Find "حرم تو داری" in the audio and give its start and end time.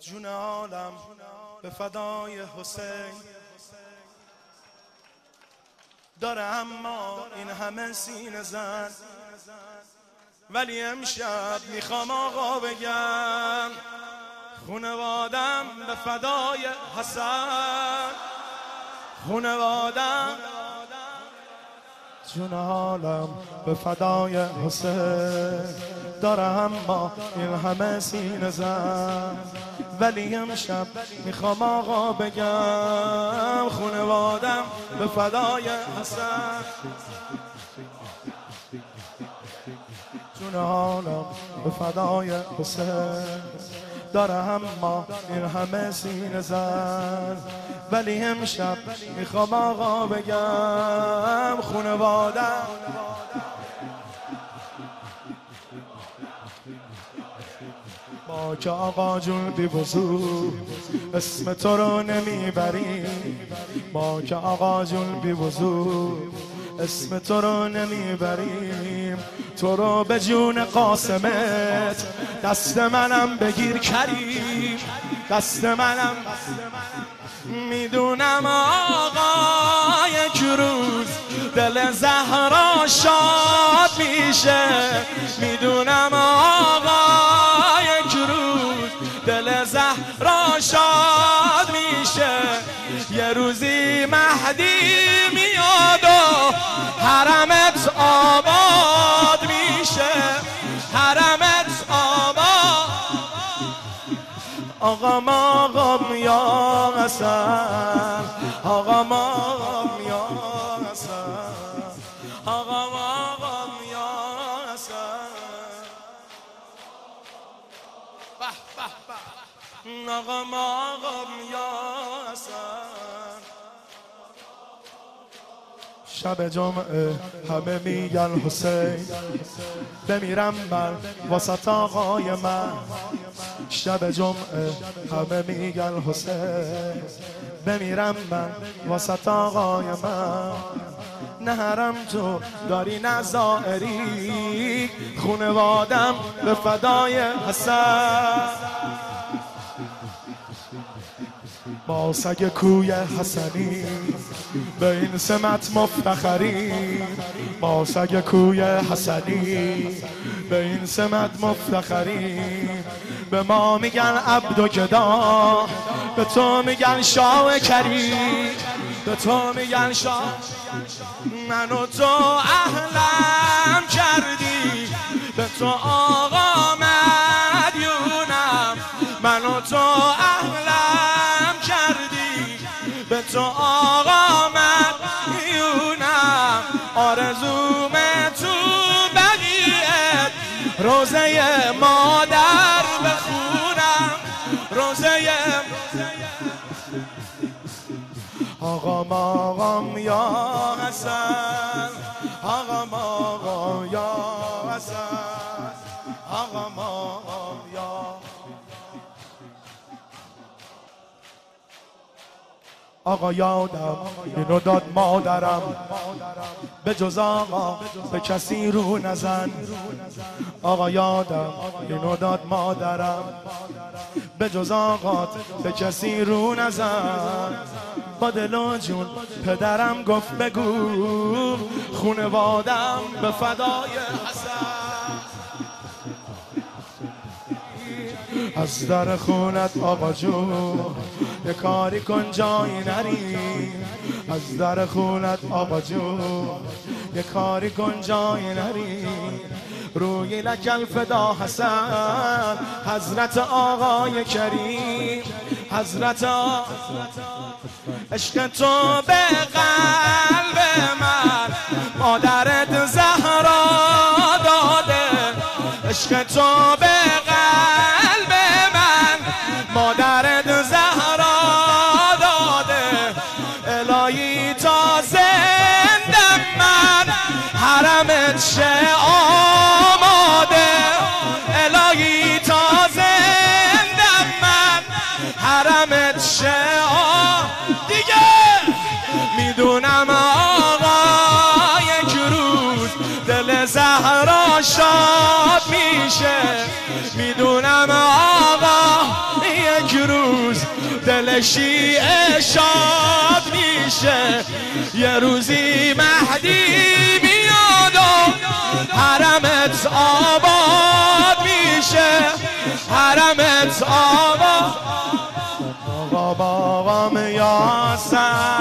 141.54-142.98